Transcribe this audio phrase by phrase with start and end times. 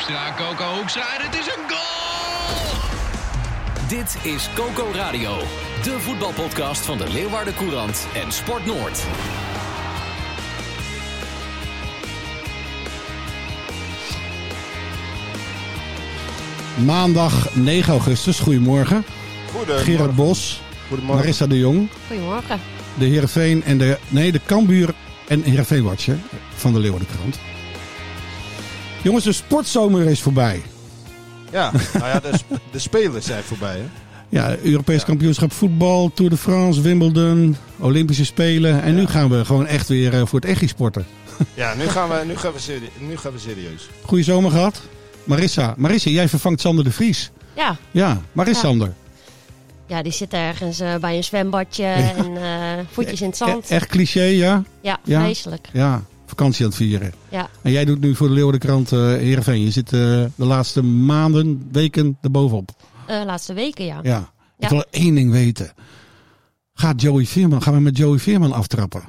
[0.00, 2.78] Hoekstra, Coco Hoekstra en het is een goal!
[3.88, 5.38] Dit is Coco Radio,
[5.82, 9.06] de voetbalpodcast van de Leeuwarden Courant en Sport Noord.
[16.84, 19.04] Maandag 9 augustus, goedemorgen.
[19.52, 19.84] Goedemorgen.
[19.92, 21.18] Gerard Bos, Goedemorgen.
[21.20, 22.60] Marissa de Jong, Goedemorgen.
[22.98, 24.94] de Heerenveen en de, nee, de Kambuur
[25.28, 26.18] en Heerenveen Watcher
[26.54, 27.38] van de Leeuwardenkrant.
[29.02, 30.62] Jongens, de sportzomer is voorbij.
[31.52, 33.76] Ja, nou ja, de, sp- de spelers zijn voorbij.
[33.76, 33.84] Hè?
[34.28, 38.82] Ja, Europees kampioenschap voetbal, Tour de France, Wimbledon, Olympische Spelen.
[38.82, 41.06] En nu gaan we gewoon echt weer eh, voor het echi sporten.
[41.54, 43.88] Ja, nu gaan we, nu gaan we, serie- nu gaan we serieus.
[44.02, 44.80] Goeie zomer gehad.
[45.24, 47.30] Marissa, Marissa, jij vervangt Sander de Vries.
[47.56, 48.60] Ja, Ja, waar is Ja.
[48.62, 48.92] Sander?
[49.86, 52.52] ja die zit ergens eh, bij een zwembadje en eh,
[52.90, 53.70] voetjes in het zand.
[53.70, 54.62] E- echt cliché, ja?
[54.80, 55.20] Ja, Ja.
[55.24, 55.68] vreselijk.
[55.72, 57.12] Ja, vakantie aan het vieren.
[57.30, 57.48] Ja.
[57.62, 59.60] En jij doet nu voor de Leeuwardenkrant eh Heerenveen.
[59.60, 60.00] Je zit eh,
[60.34, 62.70] de laatste maanden, weken erbovenop.
[63.06, 64.00] Eh laatste weken, ja.
[64.02, 64.18] Ja.
[64.58, 64.68] Ik Ja.
[64.68, 65.72] wil één ding weten.
[66.74, 69.02] Gaat Joey Veerman, gaan we met Joey Veerman aftrappen?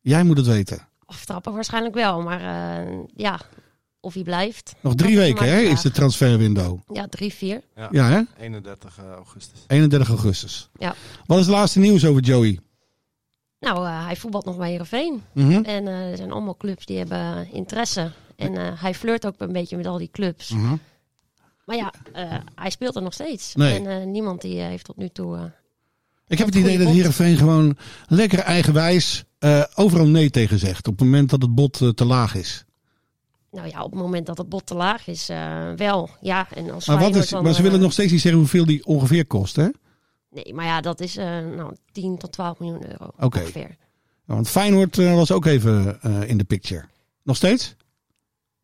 [0.00, 0.88] Jij moet het weten.
[1.04, 3.40] Aftrappen waarschijnlijk wel, maar eh, ja,
[4.00, 4.72] of hij blijft.
[4.80, 6.78] Nog drie weken hè, is de transferwindow.
[6.92, 7.60] Ja, drie, vier.
[7.90, 8.20] Ja hè?
[8.44, 9.58] 31 augustus.
[9.66, 10.68] 31 augustus.
[10.78, 10.94] Ja.
[11.26, 12.58] Wat is het laatste nieuws over Joey?
[13.60, 15.22] Nou, eh, hij voetbalt nog bij Heerenveen.
[15.32, 15.52] Mhm.
[15.64, 18.10] En eh, er zijn allemaal clubs die hebben interesse.
[18.36, 20.50] En eh, hij flirt ook een beetje met al die clubs.
[20.50, 20.74] Mhm.
[21.64, 23.54] Maar ja, eh, hij speelt er nog steeds.
[23.54, 23.78] Nee.
[23.78, 25.36] En eh, niemand die eh, heeft tot nu toe...
[25.36, 25.42] eh,
[26.28, 26.94] Ik heb het idee dat bot.
[26.94, 27.76] Heerenveen gewoon
[28.06, 30.86] lekker eigenwijs eh, overal nee tegen zegt.
[30.88, 32.64] Op het moment dat het bod eh, te laag is.
[33.50, 36.10] nou ja, op het moment dat het bod te laag is, eh, wel.
[36.20, 38.64] Ja, en als Maar, wat is, maar ze eh, willen nog steeds niet zeggen hoeveel
[38.64, 39.68] die ongeveer kost hè?
[40.30, 41.26] Nee, maar ja, dat is eh
[41.56, 43.38] nou, 10 tot 12 miljoen euro Oké.
[43.38, 43.76] ongeveer.
[44.24, 46.84] Want Feyenoord eh, was ook even eh, in de picture.
[47.22, 47.74] Nog steeds?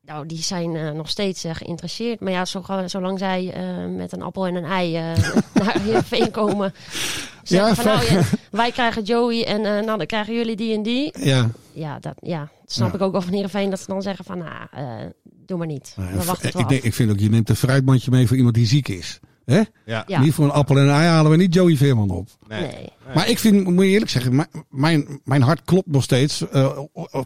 [0.00, 2.20] Nou, die zijn nog steeds geïnteresseerd.
[2.20, 3.54] Maar ja, zo, zolang zij
[3.96, 4.92] met een appel en een ei
[5.54, 6.74] naar Heerenveen komen...
[7.42, 10.82] Ja, zeggen van, nou, ja, wij krijgen Joey en nou, dan krijgen jullie die en
[10.82, 11.18] die.
[11.24, 11.50] Ja.
[11.72, 12.94] Ja, dat ja, snap Ja.
[12.94, 14.38] ik ook wel van Heerenveen dat ze dan zeggen van...
[14.38, 15.94] Nou, doe maar niet.
[15.96, 18.54] Nou, We wachten ik, denk, ik vind ook, je neemt een fruitmandje mee voor iemand
[18.54, 19.20] die ziek is.
[19.46, 19.62] Hè?
[19.84, 20.04] Ja.
[20.06, 20.20] Ja.
[20.20, 22.28] Niet voor een appel en een ei halen we niet Joey Veerman op.
[22.48, 22.60] Nee.
[22.60, 22.88] Nee.
[23.14, 26.78] Maar ik vind, moet je eerlijk zeggen, mijn- mijn, mijn hart klopt nog steeds eh,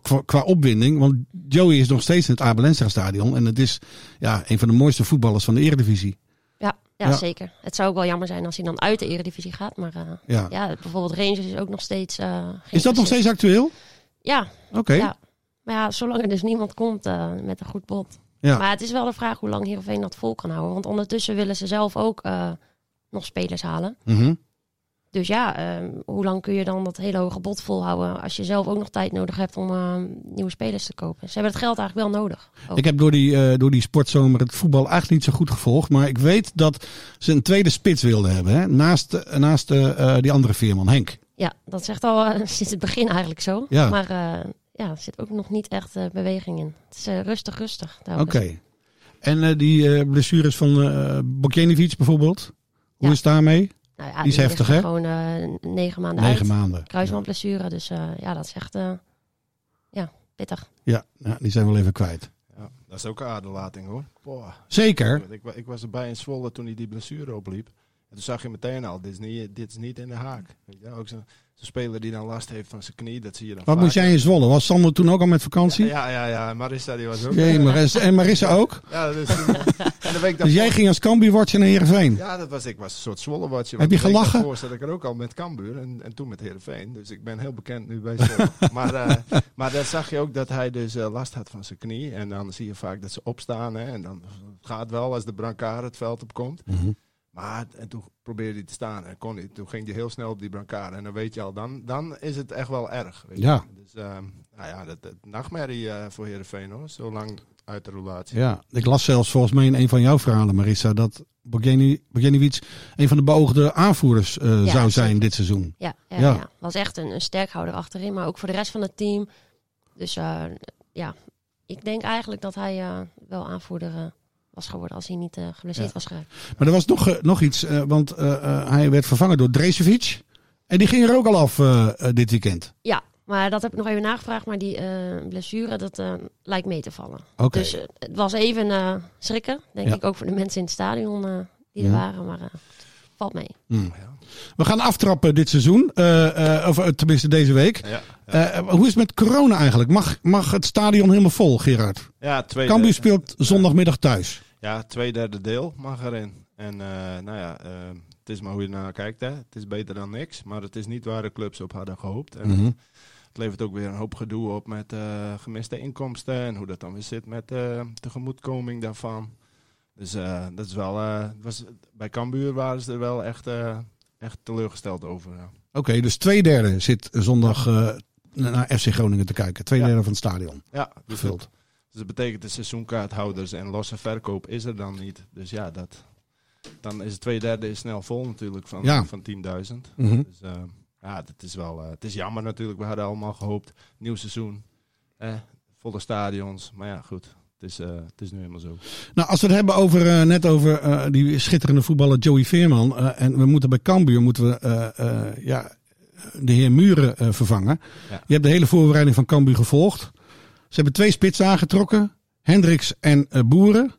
[0.03, 0.98] qua, qua opwinding.
[0.98, 1.14] Want
[1.48, 3.36] Joey is nog steeds in het Abel Enstra stadion.
[3.36, 3.78] En het is
[4.19, 6.16] ja, een van de mooiste voetballers van de Eredivisie.
[6.59, 7.16] Ja, ja, Ja.
[7.16, 7.53] zeker.
[7.62, 9.76] Het zou ook wel jammer zijn als hij dan uit de Eredivisie gaat.
[9.76, 10.47] Maar eh, Ja.
[10.50, 13.70] ja, bijvoorbeeld Rangers is ook nog steeds eh, Is dat nog steeds actueel?
[14.20, 14.92] Ja, Oké.
[14.92, 15.16] Ja.
[15.62, 18.19] Maar ja, zolang er dus niemand komt eh, met een goed bod.
[18.40, 18.58] Ja.
[18.58, 20.72] Maar het is wel de vraag hoe lang Heerenveen dat vol kan houden.
[20.72, 22.50] Want ondertussen willen ze zelf ook eh,
[23.10, 23.96] nog spelers halen.
[24.04, 24.34] Mhm.
[25.10, 28.22] Dus ja, eh, hoe lang kun je dan dat hele hoge bod volhouden...
[28.22, 31.28] als je zelf ook nog tijd nodig hebt om eh, nieuwe spelers te kopen.
[31.28, 32.50] Ze hebben het geld eigenlijk wel nodig.
[32.68, 32.78] ook.
[32.78, 35.90] Ik heb door die, eh, door die sportzomer het voetbal eigenlijk niet zo goed gevolgd.
[35.90, 36.86] Maar ik weet dat
[37.18, 38.52] ze een tweede spits wilden hebben.
[38.52, 38.66] Hè?
[38.66, 39.68] Naast, naast
[40.20, 41.18] die andere veerman, Henk.
[41.34, 43.66] Ja, dat zegt al sinds het begin eigenlijk zo.
[43.68, 43.88] Ja.
[43.88, 44.06] Maar
[44.84, 46.74] ja, er zit ook nog niet echt eh, beweging in.
[46.88, 48.00] Het is eh, rustig, rustig.
[48.18, 48.58] Oké.
[49.20, 52.52] En eh, die eh, blessures van eh Bokjenovic bijvoorbeeld.
[52.96, 53.08] Hoe Ja.
[53.08, 53.70] is het daarmee?
[53.96, 54.78] Nou ja, Die is heftig, hè?
[54.80, 56.48] Gewoon eh, negen maanden Negen uit.
[56.48, 56.84] maanden.
[56.86, 58.92] Kruisbandblessure, dus eh, ja, dat is echt eh,
[59.91, 60.70] ja, pittig.
[60.82, 62.30] Ja, ja, die zijn we wel even kwijt.
[62.56, 64.04] Ja, dat is ook een aderlating hoor.
[64.22, 64.52] Boah.
[64.68, 65.22] Zeker.
[65.30, 67.68] Ik, ik was erbij in Zwolle toen hij die blessure opliep.
[68.10, 70.47] En toen zag je meteen al, dit is niet, dit is niet in de haak.
[70.65, 73.47] Weet je, ook zo'n zo'n speler die dan last heeft van zijn knie, dat zie
[73.48, 74.47] je dan Wat moest jij in Zwolle?
[74.47, 75.87] Was Sander toen ook al met vakantie?
[75.87, 76.54] Ja, ja, ja.
[76.54, 77.32] Marissa die was ook.
[77.32, 78.80] Jee, Marissa, en Marissa ook?
[78.91, 79.54] Ja, dus, toen-
[80.01, 82.16] en de week Dus jij ging als Cambuur-watcher naar Heerenveen?
[82.16, 83.77] Ja, dat was, ik was een soort Zwolle-watje.
[83.77, 84.33] Heb je gelachen?
[84.33, 86.92] Daarvoor zat ik er ook al met Cambuur en, en toen met Heerenveen.
[86.92, 88.51] Dus ik ben heel bekend nu bij Zwolle.
[88.72, 89.16] maar, eh,
[89.54, 92.13] maar dan zag je ook dat hij dus eh, last had van zijn knie.
[92.15, 93.74] En dan zie je vaak dat ze opstaan.
[93.74, 94.22] Hè, en dan
[94.60, 96.63] gaat wel als de brancard het veld opkomt.
[96.66, 96.91] Mhm.
[97.41, 99.54] Maar en toen probeerde hij te staan en kon niet.
[99.54, 100.95] Toen ging hij heel snel op die brancard.
[100.95, 103.25] En dan weet je al, dan, dan is het echt wel erg.
[103.28, 103.45] Weet je.
[103.45, 103.65] Ja.
[103.75, 104.25] Dus ehm,
[104.57, 106.89] nou ja, dat, dat nachtmerrie eh, voor Heerenveen hoor.
[106.89, 108.39] Zo lang uit de roulatie.
[108.39, 112.59] Ja, ik las zelfs volgens mij in een van jouw verhalen, Marissa, dat Bogeni- Bogeniewicz
[112.97, 115.21] een van de beoogde aanvoerders eh, Ja, zou zijn zeker.
[115.21, 115.75] dit seizoen.
[115.78, 116.33] Ja, ja, Ja.
[116.34, 116.51] ja.
[116.59, 119.28] was echt een, een sterkhouder achterin, maar ook voor de rest van het team.
[119.95, 120.45] Dus eh,
[120.92, 121.15] ja,
[121.66, 124.04] ik denk eigenlijk dat hij eh, wel aanvoerder eh,
[124.60, 125.92] was geworden als hij niet eh, geblesseerd Ja.
[125.95, 126.27] was geraakt.
[126.59, 129.51] Maar er was nog, eh, nog iets, eh, want eh, eh, hij werd vervangen door
[129.51, 130.22] Dresevic.
[130.66, 131.60] En die ging er ook al af
[132.12, 132.72] dit weekend.
[132.83, 134.47] Ja, maar dat heb ik nog even nagevraagd.
[134.47, 136.03] Maar die eh, blessure, dat
[136.42, 137.18] lijkt mee te vallen.
[137.36, 137.59] Oké.
[137.59, 139.95] Dus het was even eh, schrikken, denk Ja.
[139.95, 141.39] ik, ook voor de mensen in het stadion eh,
[141.72, 141.89] die Ja.
[141.89, 142.27] er waren.
[142.27, 142.47] Maar eh,
[143.16, 143.48] valt mee.
[144.56, 147.86] We gaan aftrappen dit seizoen, eh, eh, of tenminste deze week.
[147.86, 149.91] Ja, Eh, hoe is het met corona eigenlijk?
[149.91, 152.10] Mag, mag het stadion helemaal vol, Gerard?
[152.21, 154.42] ja twee Cambuur speelt zondagmiddag thuis.
[154.60, 156.47] Ja, twee derde deel mag erin.
[156.57, 157.71] En eh, nou ja, eh,
[158.18, 159.21] het is maar hoe je ernaar kijkt.
[159.21, 159.30] Hè.
[159.30, 162.36] Het is beter dan niks, maar het is niet waar de clubs op hadden gehoopt.
[162.36, 162.65] En Mhm.
[163.28, 166.80] het levert ook weer een hoop gedoe op met eh, gemiste inkomsten en hoe dat
[166.80, 169.30] dan weer zit met de tegemoetkoming daarvan.
[169.95, 170.10] Dus
[170.54, 170.92] dat is wel,
[171.41, 173.47] was, bij Cambuur waren ze er wel echt,
[174.18, 175.33] echt teleurgesteld over.
[175.36, 175.51] ja.
[175.72, 177.66] Oké, dus twee derde zit zondag
[178.34, 179.65] naar FC Groningen te kijken.
[179.65, 179.86] Twee Ja.
[179.86, 181.48] derde van het stadion Ja, dus gevuld.
[181.91, 185.27] Dus dat betekent de seizoenkaarthouders en losse verkoop is er dan niet.
[185.33, 186.04] Dus ja, dat,
[186.81, 189.04] dan is het twee derde is snel vol natuurlijk van, Ja.
[189.04, 189.95] van 10.000.
[189.97, 190.22] Mhm.
[190.22, 190.53] Dus eh,
[191.03, 192.78] ja, dat is wel, eh, het is jammer natuurlijk.
[192.78, 194.63] We hadden allemaal gehoopt, nieuw seizoen,
[195.16, 195.34] eh,
[195.78, 196.72] volle stadions.
[196.75, 197.25] Maar ja, goed,
[197.59, 198.78] het is, eh, het is nu helemaal zo.
[199.15, 202.97] Nou, als we het hebben over, net over die schitterende voetballer Joey Veerman.
[202.97, 205.77] en we moeten bij Cambuur moeten we, ja,
[206.41, 207.81] de heer Muren vervangen.
[208.10, 208.22] Ja.
[208.27, 210.10] Je hebt de hele voorbereiding van Cambuur gevolgd.
[210.70, 212.12] Ze hebben twee spitsen aangetrokken.
[212.42, 213.92] Hendricks en eh, Boeren.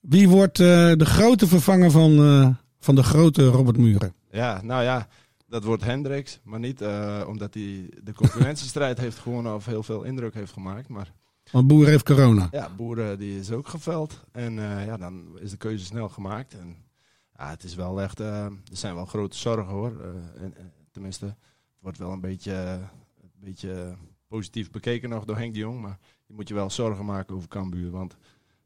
[0.00, 2.48] Wie wordt eh, de grote vervanger van, eh,
[2.78, 4.14] van de grote Robert Muren?
[4.30, 5.08] Ja, nou ja,
[5.46, 6.40] dat wordt Hendricks.
[6.42, 6.80] Maar niet
[7.26, 10.88] omdat hij de concurrentiestrijd heeft gewonnen of heel veel indruk heeft gemaakt.
[10.88, 11.12] Maar
[11.50, 12.48] Want Boeren heeft corona.
[12.50, 14.24] Ja, Boeren die is ook geveld.
[14.32, 16.54] En ja, dan is de keuze snel gemaakt.
[16.54, 16.76] En
[17.36, 19.92] ja, het is wel echt, er zijn wel grote zorgen hoor.
[20.40, 20.54] En,
[20.90, 21.36] tenminste, het
[21.80, 22.52] wordt wel een beetje,
[23.22, 23.96] een beetje
[24.32, 25.80] positief bekeken nog door Henk de Jong.
[25.80, 27.90] Maar je moet je wel zorgen maken over Cambuur.
[27.90, 28.16] Want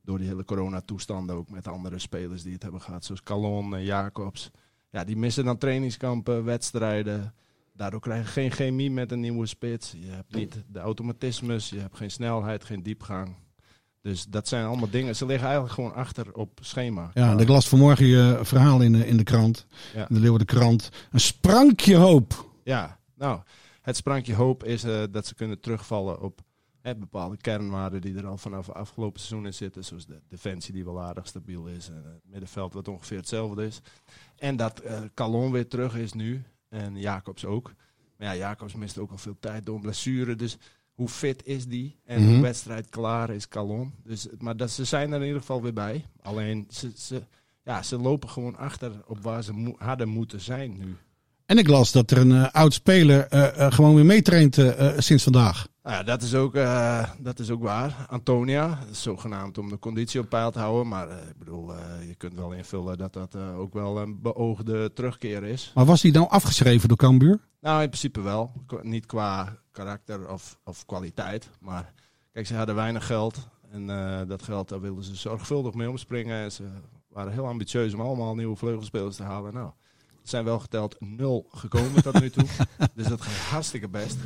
[0.02, 3.04] door die hele coronatoestanden ook met andere spelers die het hebben gehad.
[3.04, 4.50] Zoals Calon en Jacobs.
[4.90, 7.34] Ja, die missen dan trainingskampen, wedstrijden.
[7.72, 9.92] Daardoor krijg je geen chemie met een nieuwe spits.
[9.98, 13.34] Je hebt niet de automatismes, je hebt geen snelheid, geen diepgang.
[14.02, 15.16] Dus dat zijn allemaal dingen.
[15.16, 17.10] Ze liggen eigenlijk gewoon achter op schema.
[17.14, 19.66] Ja, ik las vanmorgen je verhaal in de, in de krant.
[19.94, 20.08] Ja.
[20.08, 20.90] In de Leeuwarden krant.
[21.10, 22.50] Een sprankje hoop.
[22.62, 23.40] Ja, nou,
[23.86, 26.40] het sprankje hoop is eh, dat ze kunnen terugvallen op
[26.96, 29.84] bepaalde kernwaarden die er al vanaf het afgelopen seizoen in zitten.
[29.84, 31.88] Zoals de defensie die wel aardig stabiel is.
[31.88, 33.80] En het middenveld wat ongeveer hetzelfde is.
[34.36, 36.42] En dat eh Calon weer terug is nu.
[36.68, 37.72] En Jacobs ook.
[38.18, 40.34] Maar ja, Jacobs mist ook al veel tijd door een blessure.
[40.36, 40.56] Dus
[40.94, 41.98] hoe fit is die?
[42.04, 42.32] En Mhm.
[42.32, 43.94] hoe wedstrijd klaar is Calon?
[44.04, 46.04] Dus, maar dat, ze zijn er in ieder geval weer bij.
[46.20, 47.22] Alleen ze, ze,
[47.64, 50.96] ja, ze lopen gewoon achter op waar ze mo- hadden moeten zijn nu.
[51.46, 54.54] En ik las dat er een eh, oud speler eh, eh, gewoon weer meetraint
[54.96, 55.66] sinds vandaag.
[55.82, 56.54] Nou ja, dat is ook,
[57.18, 58.06] dat is ook waar.
[58.08, 60.88] Antonia, zogenaamd om de conditie op peil te houden.
[60.88, 61.72] Maar ik bedoel,
[62.06, 65.72] je kunt wel invullen dat dat ook wel een beoogde terugkeer is.
[65.74, 67.40] Maar was hij nou afgeschreven door Cambuur?
[67.60, 68.52] Nou, in principe wel.
[68.82, 71.48] Niet qua karakter of, of kwaliteit.
[71.60, 71.92] Maar
[72.32, 73.48] kijk, ze hadden weinig geld.
[73.70, 73.86] En
[74.28, 76.42] dat geld, daar wilden ze zorgvuldig mee omspringen.
[76.42, 76.64] En ze
[77.08, 79.54] waren heel ambitieus om allemaal nieuwe vleugelspelers te halen.
[79.54, 79.70] Nou,
[80.28, 82.44] zijn wel geteld nul gekomen tot nu toe.
[82.94, 84.16] Dus dat gaat hartstikke best.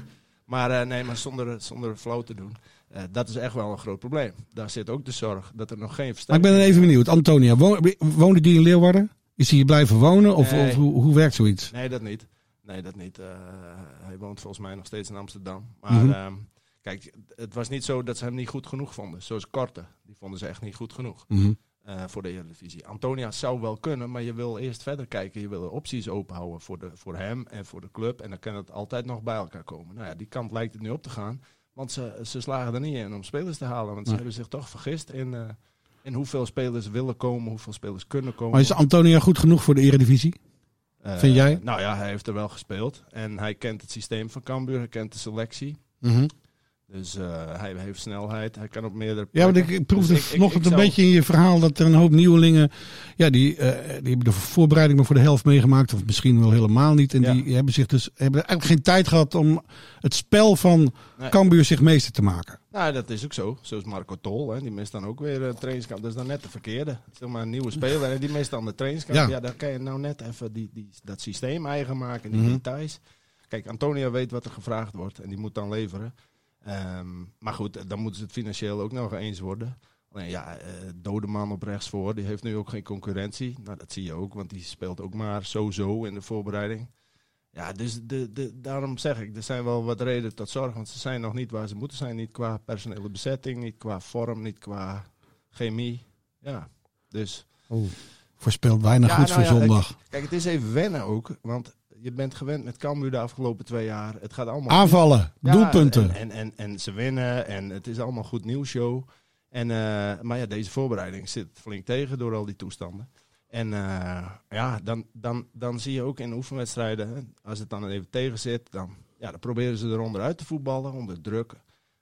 [0.44, 2.52] Maar eh, nee, maar zonder, zonder flauw te doen.
[2.88, 4.32] eh, dat is echt wel een groot probleem.
[4.52, 7.08] Daar zit ook de zorg dat er nog geen Maar ik ben even benieuwd.
[7.08, 9.10] Antonia, wo- woonde die in Leeuwarden?
[9.34, 10.36] Is hij hier blijven wonen?
[10.36, 10.68] Of, Nee.
[10.68, 11.70] of hoe, hoe werkt zoiets?
[11.70, 12.26] Nee, dat niet.
[12.62, 13.18] Nee, dat niet.
[13.18, 13.26] Eh,
[14.02, 15.64] hij woont volgens mij nog steeds in Amsterdam.
[15.80, 16.10] Maar Mhm.
[16.12, 16.32] ehm,
[16.80, 19.22] kijk, het was niet zo dat ze hem niet goed genoeg vonden.
[19.22, 19.84] Zoals Korte.
[20.02, 21.52] Die vonden ze echt niet goed genoeg Mhm.
[21.84, 22.86] Eh, voor de Eredivisie.
[22.86, 25.40] Antonia zou wel kunnen, maar je wil eerst verder kijken.
[25.40, 28.20] Je wil opties openhouden voor, de, voor hem en voor de club.
[28.20, 29.94] En dan kan het altijd nog bij elkaar komen.
[29.94, 31.42] Nou ja, die kant lijkt het nu op te gaan.
[31.72, 33.94] Want ze, ze slagen er niet in om spelers te halen.
[33.94, 35.48] Want ze hebben zich toch vergist in, eh,
[36.02, 38.52] in hoeveel spelers willen komen, hoeveel spelers kunnen komen.
[38.52, 40.40] Maar is Antonia goed genoeg voor de Eredivisie?
[40.98, 41.58] Eh, Vind jij?
[41.62, 43.04] Nou ja, hij heeft er wel gespeeld.
[43.10, 45.76] En hij kent het systeem van Cambuur, hij kent de selectie.
[45.98, 46.28] Mhm.
[46.92, 49.86] Dus eh, hij heeft snelheid, hij kan op meerdere Ja, want ik, plekken.
[49.86, 52.70] proefde Dus vanochtend een zou- beetje in je verhaal dat er een hoop nieuwelingen.
[53.16, 55.92] Ja, die, eh, die hebben de voorbereiding maar voor de helft meegemaakt.
[55.94, 57.14] Of misschien wel helemaal niet.
[57.14, 57.32] En Ja.
[57.32, 59.62] die hebben, zich dus, hebben eigenlijk geen tijd gehad om
[60.00, 61.28] het spel van Nee.
[61.28, 62.58] Cambuur zich meester te maken.
[62.70, 63.58] Nou, dat is ook zo.
[63.60, 66.00] Zoals Marco Tol, hè, die mist dan ook weer een trainingskamp.
[66.02, 66.96] Dat is dan net de verkeerde.
[67.18, 69.18] Zeg maar een nieuwe speler en die mist dan de trainingskamp.
[69.18, 69.28] Ja.
[69.28, 72.50] Ja, dan kan je nou net even die, die, dat systeem eigen maken, die Mhm.
[72.50, 73.00] details.
[73.48, 76.14] Kijk, Antonia weet wat er gevraagd wordt en die moet dan leveren.
[76.64, 79.78] Ehm, maar goed, dan moeten ze het financieel ook nog eens worden.
[80.12, 83.58] Alleen ja, eh Dodeman op rechts voor, die heeft nu ook geen concurrentie.
[83.62, 86.90] Nou, dat zie je ook, want die speelt ook maar zo-zo in de voorbereiding.
[87.50, 90.74] Ja, dus de, de, daarom zeg ik, er zijn wel wat redenen tot zorg.
[90.74, 92.16] Want ze zijn nog niet waar ze moeten zijn.
[92.16, 95.04] Niet qua personele bezetting, niet qua vorm, niet qua
[95.48, 96.06] chemie.
[96.38, 96.68] Ja,
[97.08, 97.46] dus...
[98.36, 99.98] Voorspelt weinig Ja, goed nou voor ja, zondag.
[100.08, 101.36] Kijk, het is even wennen ook.
[101.42, 104.14] Want je bent gewend met Cambuur de afgelopen twee jaar.
[104.20, 106.10] Het gaat allemaal Aanvallen, Ja, doelpunten.
[106.14, 109.08] En, en, en, en ze winnen en het is allemaal goed nieuwsshow.
[109.48, 113.08] En, eh, maar ja, deze voorbereiding zit flink tegen door al die toestanden.
[113.48, 118.10] En eh, ja, dan, dan, dan zie je ook in oefenwedstrijden, als het dan even
[118.10, 121.52] tegen zit, dan, ja, dan proberen ze er onderuit te voetballen, onder druk,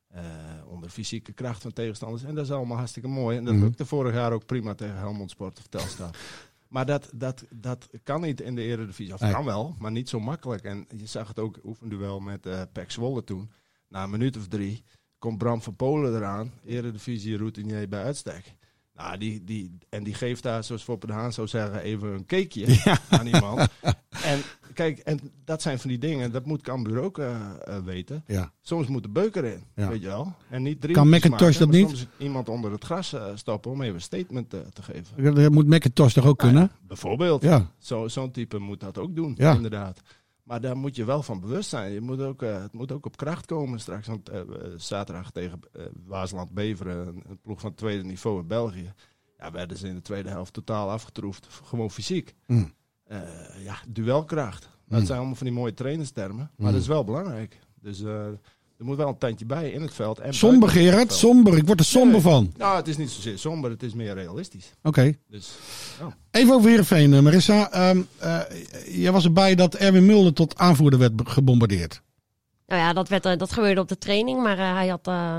[0.09, 0.23] eh,
[0.67, 2.23] onder fysieke kracht van tegenstanders.
[2.23, 3.37] En dat is allemaal hartstikke mooi.
[3.37, 3.63] En dat Mhm.
[3.63, 6.11] lukte vorig jaar ook prima tegen Helmond Sport of Telstar.
[6.69, 9.15] Maar dat, dat, dat kan niet in de Eredivisie.
[9.15, 10.65] Of kan wel, maar niet zo makkelijk.
[10.65, 13.51] En je zag het ook oefenduel met eh Pek Zwolle toen.
[13.89, 14.85] Na een minuut of drie
[15.19, 16.53] komt Bram van Polen eraan.
[16.65, 18.57] Eredivisie routinier bij uitstek.
[18.95, 22.27] Nou, die, die, en die geeft daar, zoals Foppe de Haan zou zeggen, even een
[22.27, 23.69] cakeje aan iemand.
[24.79, 27.41] Kijk, en dat zijn van die dingen, dat moet Cambuur ook eh,
[27.85, 28.25] weten.
[28.27, 28.53] Ja.
[28.61, 29.89] Soms moet de beuker in, Ja.
[29.89, 30.35] weet je wel.
[30.51, 31.89] En niet drie Kan maken, dat niet?
[31.89, 35.35] Soms iemand onder het gras eh, stoppen om even een statement te geven.
[35.35, 36.71] Dat moet McIntosh toch ook kunnen?
[36.87, 37.43] Bijvoorbeeld.
[37.43, 37.71] Ja.
[37.79, 39.55] Zo- Zo'n type moet dat ook doen, Ja.
[39.55, 40.01] inderdaad.
[40.43, 41.93] Maar daar moet je wel van bewust zijn.
[41.93, 44.07] Je moet ook, het moet ook op kracht komen straks.
[44.07, 44.31] Want
[44.77, 48.93] zaterdag tegen eh Waasland Beveren, een, ploeg van het tweede niveau in België.
[49.39, 51.47] Ja, werden ze in de tweede helft totaal afgetroefd.
[51.65, 52.35] Gewoon fysiek.
[52.47, 52.73] Mm.
[53.09, 53.19] Eh,
[53.65, 54.69] ja, duelkracht.
[54.89, 55.07] Dat Mm.
[55.07, 56.37] zijn allemaal van die mooie trainerstermen.
[56.57, 56.73] Maar Mm.
[56.73, 57.59] dat is wel belangrijk.
[57.81, 58.25] Dus eh,
[58.79, 60.19] er moet wel een tandje bij in het veld.
[60.19, 60.97] En Somber, Gerard.
[61.07, 61.13] veld.
[61.13, 61.57] Somber.
[61.57, 62.21] Ik word er somber Nee.
[62.21, 62.53] van.
[62.57, 63.71] Nou, het is niet zozeer somber.
[63.71, 64.73] Het is meer realistisch.
[64.83, 65.15] Oké.
[65.29, 65.51] Dus
[66.31, 67.71] Even over Heerenveen, eh, Marissa.
[67.71, 68.41] Ehm eh,
[68.87, 72.03] jij was erbij dat Erwin Mulder tot aanvoerder werd gebombardeerd.
[72.67, 74.43] Nou ja, dat, werd, dat gebeurde op de training.
[74.43, 75.39] Maar eh, hij had eh,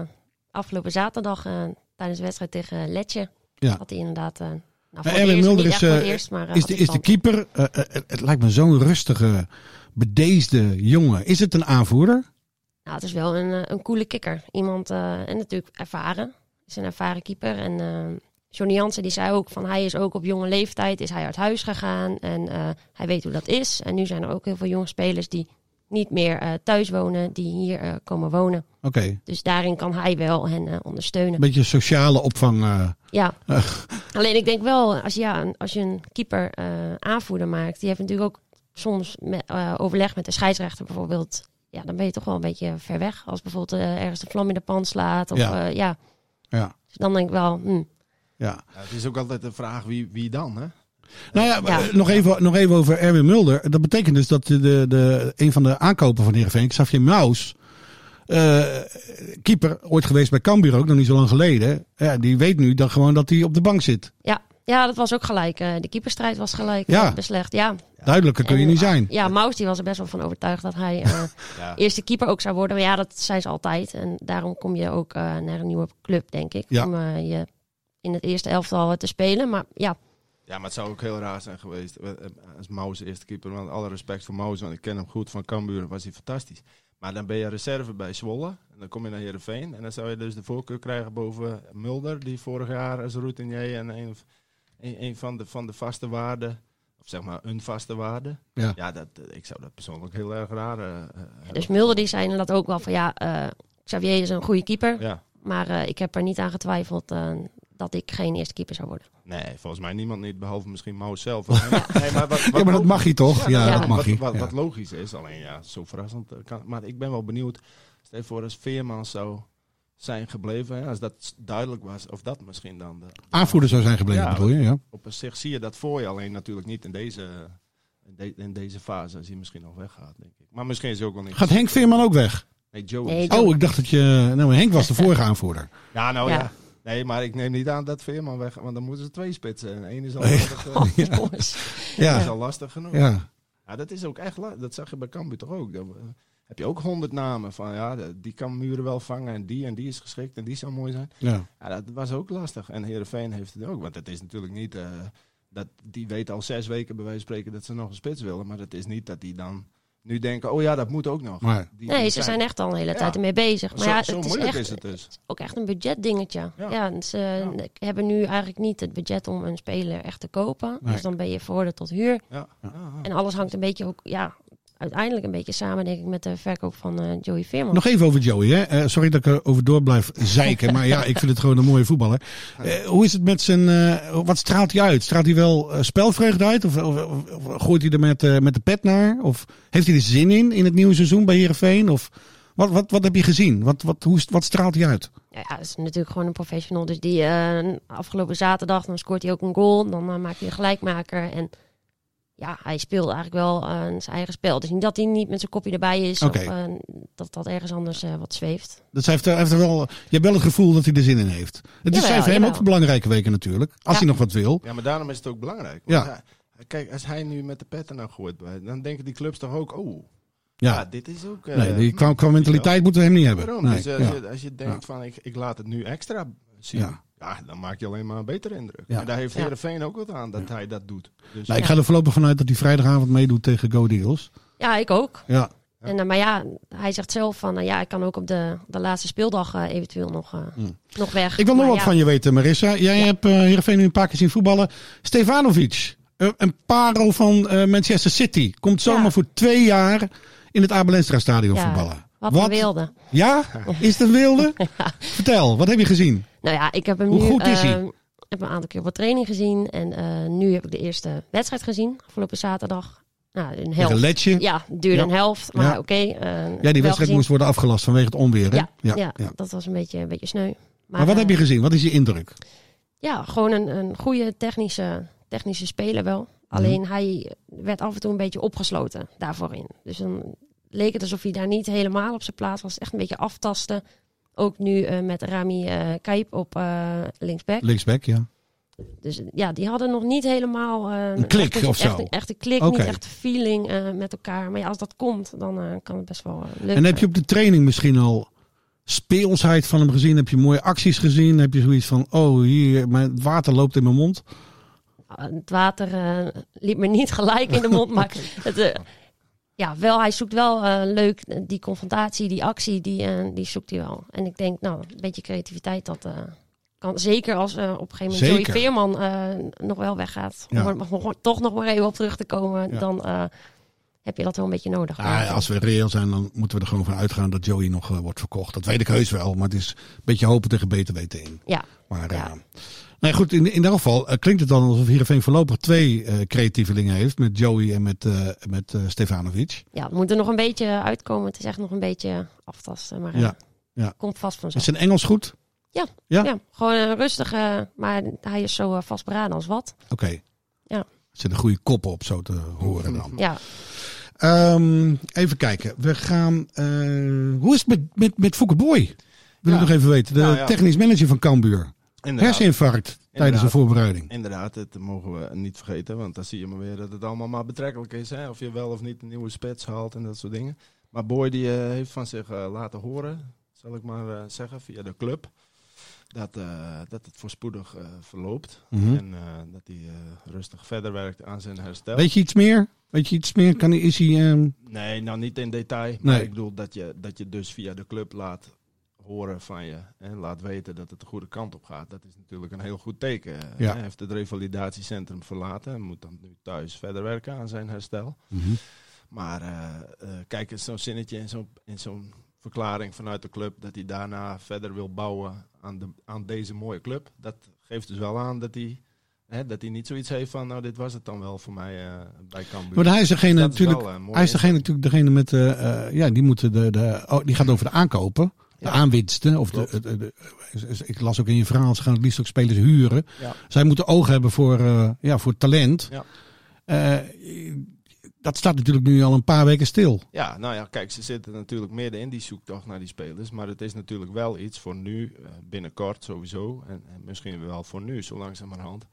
[0.51, 1.63] afgelopen zaterdag eh,
[1.95, 3.29] tijdens de wedstrijd tegen Letje...
[3.55, 3.77] Ja.
[3.77, 4.39] had hij inderdaad...
[4.91, 8.21] nou, Erwin Mulder is, eh, eerst, maar, eh, Is de, is de keeper, eh, het,
[8.21, 9.47] lijkt me zo'n rustige,
[9.93, 11.25] bedeesde jongen.
[11.25, 12.23] Is het een aanvoerder?
[12.83, 14.43] Nou, het is wel een, een coole kikker.
[14.51, 16.25] Iemand, en natuurlijk ervaren.
[16.59, 17.57] Het is een ervaren keeper.
[17.57, 18.19] En
[18.49, 21.35] Johnny Jansen die zei ook van hij is ook op jonge leeftijd is hij uit
[21.35, 22.17] huis gegaan.
[22.17, 22.47] En
[22.93, 23.81] hij weet hoe dat is.
[23.81, 25.47] En nu zijn er ook heel veel jonge spelers die
[25.89, 28.65] niet meer eh, thuis wonen, die hier eh, komen wonen.
[28.81, 31.33] Oké, Dus daarin kan hij wel hen eh, ondersteunen.
[31.33, 32.63] een beetje sociale opvang.
[32.63, 32.89] eh.
[33.09, 33.33] Ja.
[34.17, 36.65] Alleen ik denk wel, als, je- ja, een- als je een keeper eh,
[36.99, 38.41] aanvoerder maakt, die heeft natuurlijk ook
[38.73, 41.47] soms met, eh, overleg met de scheidsrechter bijvoorbeeld.
[41.69, 43.23] Ja, dan ben je toch wel een beetje ver weg.
[43.25, 45.31] Als bijvoorbeeld ergens de vlam in de pan slaat.
[45.31, 45.57] Of, Ja.
[45.59, 45.67] ja.
[45.69, 45.97] ja.
[46.49, 47.83] ja, Dus dan denk ik wel, hm, ja.
[48.35, 50.65] ja, het is ook altijd de vraag wie, wie dan, hè?
[51.33, 51.79] Nou ja, Ja.
[51.79, 53.69] eh, Nog, even, nog even over Erwin Mulder.
[53.69, 57.55] Dat betekent dus dat de, de, de, een van de aankopen van Heerenveen, Xavier Maus,
[58.25, 58.63] eh,
[59.41, 61.85] keeper, ooit geweest bij Cambuur ook, nog niet zo lang geleden.
[61.95, 64.11] Ja, die weet nu dan gewoon dat hij op de bank zit.
[64.21, 64.41] ja.
[64.63, 65.59] ja, dat was ook gelijk.
[65.59, 67.13] eh, de keeperstrijd was gelijk Ja.
[67.13, 67.53] beslecht.
[67.53, 67.75] Ja.
[68.03, 69.05] Duidelijker kun je En, niet zijn.
[69.09, 71.11] Ja, Maus die was er best wel van overtuigd dat hij eh,
[71.59, 71.75] Ja.
[71.75, 72.77] eerste keeper ook zou worden.
[72.77, 73.93] Maar ja, dat zijn ze altijd.
[73.93, 76.65] En daarom kom je ook eh, naar een nieuwe club, denk ik.
[76.67, 76.85] Ja.
[76.85, 77.45] Om eh, je
[78.01, 79.49] in het eerste elftal te spelen.
[79.49, 79.95] Maar ja,
[80.49, 82.11] Ja, maar het zou ook heel raar zijn geweest eh,
[82.57, 83.51] als Maus eerste keeper.
[83.51, 86.61] Want alle respect voor Maus, want ik ken hem goed van Cambuur, was hij fantastisch.
[86.99, 89.73] Maar dan ben je reserve bij Zwolle en dan kom je naar Heerenveen.
[89.75, 93.75] En dan zou je dus de voorkeur krijgen boven Mulder, die vorig jaar als routinier
[93.75, 94.15] en een,
[94.79, 96.61] een, een van, de, van de vaste waarden,
[97.01, 98.37] of zeg maar een vaste waarde.
[98.53, 98.71] Ja.
[98.75, 102.07] Ja, dat, eh, ik zou dat persoonlijk heel erg raar eh, eh, Dus Mulder die
[102.07, 103.47] zei inderdaad ook wel van ja, eh,
[103.83, 105.01] Xavier is een goede keeper.
[105.01, 107.31] Ja, Maar eh, ik heb er niet aan getwijfeld eh,
[107.79, 109.07] dat ik geen eerste keeper zou worden.
[109.23, 111.47] nee, volgens mij niemand niet, behalve misschien Maus zelf.
[111.47, 113.47] Nee, maar wat, Ja, maar dat mag hij toch?
[113.49, 113.77] Ja, Ja.
[113.79, 114.39] dat mag wat, hij.
[114.41, 116.31] wat, logisch is, alleen ja, zo verrassend.
[116.45, 117.59] Kan, maar ik ben wel benieuwd.
[118.01, 119.39] Stel je voor als Veerman zou
[119.95, 123.97] zijn gebleven, hè, als dat duidelijk was, of dat misschien dan de Aanvoerder zou zijn
[123.97, 124.59] gebleven, Ja, bedoel je?
[124.61, 124.77] Ja.
[124.89, 127.27] Op zich zie je dat voor je, alleen natuurlijk niet in deze,
[128.05, 130.45] in, de- in deze fase, als hij misschien nog weggaat, denk ik.
[130.51, 131.33] Maar misschien is hij ook wel niet.
[131.35, 132.47] Gaat Henk Veerman ook weg?
[132.71, 133.05] Nee, Joe.
[133.05, 133.45] Nee, is- Joe.
[133.45, 134.33] Oh, ik dacht dat je...
[134.35, 135.69] Nou, Henk was de vorige aanvoerder.
[135.93, 136.37] Ja, nou ja.
[136.37, 136.51] Ja.
[136.89, 139.75] Nee, maar ik neem niet aan dat Veerman weg want dan moeten ze twee spitsen.
[139.75, 140.37] En één is al, Nee.
[140.39, 142.93] lastig, eh, is Ja, al lastig genoeg.
[142.93, 143.31] ja.
[143.65, 145.73] Ja, dat is ook echt Dat zag je bij Cambuur toch ook.
[145.73, 146.15] Dan
[146.45, 149.75] heb je ook honderd namen van ja, die kan muren wel vangen en die en
[149.75, 151.09] die is geschikt en die zou mooi zijn.
[151.17, 151.49] ja.
[151.59, 152.69] Ja, dat was ook lastig.
[152.69, 153.81] En Heerenveen heeft het ook.
[153.81, 154.75] Want het is natuurlijk niet...
[154.75, 154.91] eh,
[155.49, 158.21] dat, die weten al zes weken bij wijze van spreken dat ze nog een spits
[158.21, 158.47] willen.
[158.47, 159.65] Maar het is niet dat die dan
[160.09, 161.41] nu denken, oh ja, dat moet ook nog.
[161.41, 162.97] Maar Die- Nee, die ze zijn echt al een hele Ja.
[162.97, 163.75] tijd ermee bezig.
[163.75, 165.07] Maar Zo, ja, zo het is moeilijk echt, is het dus.
[165.27, 166.51] ook echt een budgetdingetje.
[166.69, 167.01] Ja.
[167.01, 167.85] Ze Ja.
[167.85, 170.77] hebben nu eigenlijk niet het budget om een speler echt te kopen.
[170.81, 170.93] Nee.
[170.93, 172.19] Dus dan ben je veroordeeld tot huur.
[172.29, 172.47] Ja.
[172.61, 172.71] Ja.
[173.01, 174.35] En alles hangt een beetje ook ja,
[174.79, 177.73] uiteindelijk een beetje samen, denk ik, met de verkoop van eh, Joey Veerman.
[177.73, 178.47] Nog even over Joey.
[178.47, 178.61] Hè?
[178.61, 180.73] Eh, sorry dat ik er over door blijf zeiken.
[180.73, 182.21] maar ja, ik vind het gewoon een mooie voetballer.
[182.63, 183.69] Eh, hoe is het met zijn.
[183.69, 185.03] eh, wat straalt hij uit?
[185.03, 186.65] Straalt hij wel spelvreugde uit?
[186.65, 189.17] Of, of, of- of gooit hij er met, eh, met de pet naar?
[189.21, 191.89] Of heeft hij er zin in in het nieuwe seizoen bij Herenveen?
[191.89, 192.09] Of
[192.55, 193.63] wat, wat, wat heb je gezien?
[193.63, 195.09] Wat, wat, hoe, wat straalt hij uit?
[195.31, 196.85] Ja, ja, is natuurlijk gewoon een professional.
[196.85, 199.89] Dus die eh, afgelopen zaterdag, dan scoort hij ook een goal.
[199.89, 201.31] Dan maakt hij een gelijkmaker.
[201.31, 201.49] En
[202.39, 204.59] ja, hij speelt eigenlijk wel eh, zijn eigen spel.
[204.59, 206.21] Dus niet dat hij niet met zijn kopje erbij is.
[206.21, 206.63] Of eh,
[207.15, 208.81] dat dat ergens anders eh, wat zweeft.
[208.91, 210.93] Dus hij heeft, er- hij heeft er wel, je hebt wel het gevoel dat hij
[210.93, 211.61] er zin in heeft.
[211.83, 213.71] Het is zijn voor hem ook belangrijke weken natuurlijk.
[213.71, 213.97] Als Ja.
[213.97, 214.59] hij nog wat wil.
[214.63, 215.81] Ja, maar daarom is het ook belangrijk.
[215.85, 216.05] Ja.
[216.05, 219.51] Hij- kijk, als hij nu met de petten nou gooit, dan denken die clubs toch
[219.53, 220.03] ook, oh,
[220.55, 221.47] ja, Ja, dit is ook...
[221.47, 223.45] eh, nee, die, qua, qua mentaliteit moeten we hem niet hebben.
[223.45, 223.63] Waarom?
[223.63, 223.95] Nee, dus ja.
[223.97, 226.27] als, je, als je denkt van, ik, ik laat het nu extra
[226.59, 227.37] zien, Ja.
[227.45, 228.83] dan maak je alleen maar een betere indruk.
[228.87, 228.99] Ja.
[228.99, 229.39] En daar heeft Ja.
[229.41, 231.11] Heerenveen ook wat aan, dat hij dat doet.
[231.33, 234.31] Dus, Nou, ik ga er voorlopig vanuit dat hij vrijdagavond meedoet tegen Go Eagles.
[234.57, 235.23] Ja, ik ook.
[235.27, 235.49] Ja,
[235.81, 236.43] En, eh, maar ja,
[236.75, 239.69] hij zegt zelf van, eh, ja, ik kan ook op de, de laatste speeldag eh,
[239.69, 240.39] eventueel nog, eh,
[240.97, 241.37] nog weg.
[241.37, 242.75] Ik wil nog Maar wat ja, van je weten, Marissa.
[242.75, 244.69] Jij hebt uh, Heerenveen nu een paar keer zien voetballen.
[245.01, 248.51] Stefanovic, een parel van eh, Manchester City.
[248.59, 249.09] Komt zomaar Ja.
[249.11, 250.07] voor twee jaar
[250.51, 252.05] in het Abel Enstra stadion Ja, voetballen.
[252.19, 252.91] Wat, een wilde.
[253.09, 253.43] Ja?
[253.79, 254.53] Is het een wilde?
[254.99, 256.25] Vertel, wat heb je gezien?
[256.41, 257.29] Nou ja, ik heb hem Hoe nu...
[257.29, 257.81] goed is hij?
[257.81, 257.87] eh,
[258.29, 259.69] heb een aantal keer op training gezien.
[259.69, 261.99] En eh, nu heb ik de eerste wedstrijd gezien.
[262.07, 263.03] Afgelopen zaterdag.
[263.31, 263.95] Nou, een helft.
[263.99, 264.39] Letje.
[264.39, 265.03] Ja, duurde Ja.
[265.03, 265.53] een helft.
[265.53, 265.77] Maar Ja.
[265.77, 265.93] oké.
[265.93, 267.15] eh, Ja, die wedstrijd gezien.
[267.15, 268.51] moest worden afgelast vanwege het onweer.
[268.51, 268.57] Hè?
[268.81, 270.45] Ja, ja, dat was een beetje, een beetje sneu.
[270.45, 270.55] Maar,
[270.87, 271.61] Maar wat eh, heb je gezien?
[271.61, 272.33] Wat is je indruk?
[272.97, 276.27] Ja, gewoon een, een goede technische, technische speler wel.
[276.47, 279.67] Alleen hij werd af en toe een beetje opgesloten daarvoor in.
[279.83, 280.35] Dus dan
[280.69, 282.77] leek het alsof hij daar niet helemaal op zijn plaats was.
[282.77, 283.83] Echt een beetje aftasten.
[284.35, 287.61] Ook nu eh, met Rami eh Kaip op eh, linksback.
[287.61, 288.27] Linksback, ja.
[289.01, 290.91] Dus ja, die hadden nog niet helemaal...
[290.91, 291.87] Een klik echt, of zo?
[291.87, 294.51] Echt, een- echt een klik, niet echt feeling met elkaar.
[294.51, 296.75] Maar ja, als dat komt, dan kan het best wel lukken.
[296.75, 298.27] En heb je op de training misschien al
[298.83, 300.15] speelsheid van hem gezien?
[300.15, 301.37] Heb je mooie acties gezien?
[301.37, 304.23] Heb je zoiets van, oh, hier, mijn het water loopt in mijn mond?
[305.19, 308.79] Uh, het water eh, liep me niet gelijk in de mond, maar het,
[309.59, 313.45] ja, wel, hij zoekt wel eh, leuk eh, die confrontatie, die actie, die, eh, die
[313.45, 314.03] zoekt hij wel.
[314.09, 316.07] En ik denk, nou, een beetje creativiteit, dat
[316.77, 318.41] kan zeker als op een gegeven moment Zeker.
[318.41, 318.91] Joey Veerman
[319.67, 320.71] nog wel weggaat, Ja.
[320.71, 322.79] om er toch nog maar even op terug te komen, Ja.
[322.79, 323.05] dan
[324.03, 324.97] heb je dat wel een beetje nodig.
[324.97, 327.87] Ja, als we reëel zijn, dan moeten we er gewoon van uitgaan dat Joey nog
[327.87, 328.53] wordt verkocht.
[328.53, 331.41] Dat weet ik heus wel, maar het is een beetje hopen tegen beter weten in.
[331.45, 332.33] Ja, Maar Ja.
[332.99, 336.25] Nee, goed, in, in ieder geval eh, klinkt het dan alsof Heerenveen voorlopig twee eh,
[336.27, 337.17] creatievelingen heeft.
[337.17, 339.63] Met Joey en met, eh, met Stefanovic.
[339.71, 341.25] ja, het moet er nog een beetje uitkomen.
[341.27, 343.35] Het is echt nog een beetje aftasten, maar Ja,
[343.73, 343.93] ja.
[343.97, 344.65] komt vast vanzelf.
[344.67, 345.33] Is zijn Engels goed?
[345.71, 346.23] Ja, Ja?
[346.23, 346.39] ja?
[346.51, 349.75] gewoon een rustige, maar hij is zo vastberaden als wat.
[349.89, 350.19] Oké.
[350.63, 350.77] Ja.
[350.77, 353.11] Er zit een goede kop op, zo te horen dan.
[353.15, 353.37] Ja,
[354.17, 355.73] Ehm, even kijken.
[355.77, 356.47] We gaan.
[356.53, 356.65] eh,
[357.39, 358.95] hoe is het met, met, met Fouke Boy?
[359.41, 360.13] Wil ik nog even weten.
[360.13, 360.45] De Nou ja.
[360.45, 361.71] technisch manager van Cambuur.
[362.01, 362.25] Inderdaad.
[362.25, 364.11] Herseninfarct tijdens de voorbereiding.
[364.11, 365.97] Inderdaad, dat mogen we niet vergeten.
[365.97, 368.09] Want dan zie je maar weer dat het allemaal maar betrekkelijk is.
[368.09, 368.29] Hè?
[368.29, 370.57] Of je wel of niet een nieuwe spits haalt en dat soort dingen.
[370.89, 374.61] Maar Boy die, eh, heeft van zich eh, laten horen, zal ik maar eh, zeggen,
[374.61, 375.29] via de club.
[376.07, 376.33] Dat,
[376.89, 378.65] dat het voorspoedig verloopt.
[378.69, 378.95] Mhm.
[378.95, 379.15] En
[379.51, 379.79] dat hij
[380.25, 381.95] rustig verder werkt aan zijn herstel.
[381.95, 382.67] Weet je iets meer?
[382.89, 383.55] Weet je iets meer?
[383.55, 384.29] Kan, hij- is hij.
[384.31, 385.95] ehm, Nee, nou niet in detail.
[386.01, 386.23] Maar Nee.
[386.23, 388.57] ik bedoel dat je, dat je dus via de club laat
[389.09, 389.77] horen van je.
[389.97, 391.89] En laat weten dat het de goede kant op gaat.
[391.89, 393.37] Dat is natuurlijk een heel goed teken.
[393.57, 393.73] Ja.
[393.73, 395.73] Hij heeft het revalidatiecentrum verlaten.
[395.73, 398.17] En moet dan nu thuis verder werken aan zijn herstel.
[398.27, 398.53] mhm.
[399.09, 403.55] Maar eh, eh, kijk, eens zo'n zinnetje in zo'n, in zo'n verklaring vanuit de club.
[403.59, 407.11] Dat hij daarna verder wil bouwen aan, de, aan deze mooie club.
[407.15, 408.81] Dat geeft dus wel aan dat hij...
[409.27, 411.87] Hè, dat hij niet zoiets heeft van, nou dit was het dan wel voor mij
[411.87, 412.75] eh, bij Cambuur.
[412.75, 413.81] Maar hij is degene natuurlijk.
[414.11, 415.29] hij is degene natuurlijk degene met.
[415.93, 416.71] ja, die moeten de.
[416.71, 418.33] de oh, die gaat over de aankopen.
[418.59, 418.71] De Ja.
[418.71, 419.37] aanwinsten.
[419.37, 419.83] Of de, Klopt.
[419.83, 420.13] de- de-
[420.85, 421.75] ik las ook in je verhaal.
[421.75, 423.05] Ze gaan het liefst ook spelers huren.
[423.19, 423.35] Ja.
[423.47, 425.89] Zij moeten oog hebben voor, eh, ja, voor talent.
[425.91, 426.05] Ja.
[426.65, 427.53] Eh,
[428.21, 430.01] dat staat natuurlijk nu al een paar weken stil.
[430.11, 433.31] Ja, nou ja, kijk, ze zitten natuurlijk midden in die zoektocht naar die spelers.
[433.31, 436.63] Maar het is natuurlijk wel iets voor nu, eh, binnenkort sowieso.
[436.67, 438.85] En, en misschien wel voor nu, zo langzamerhand.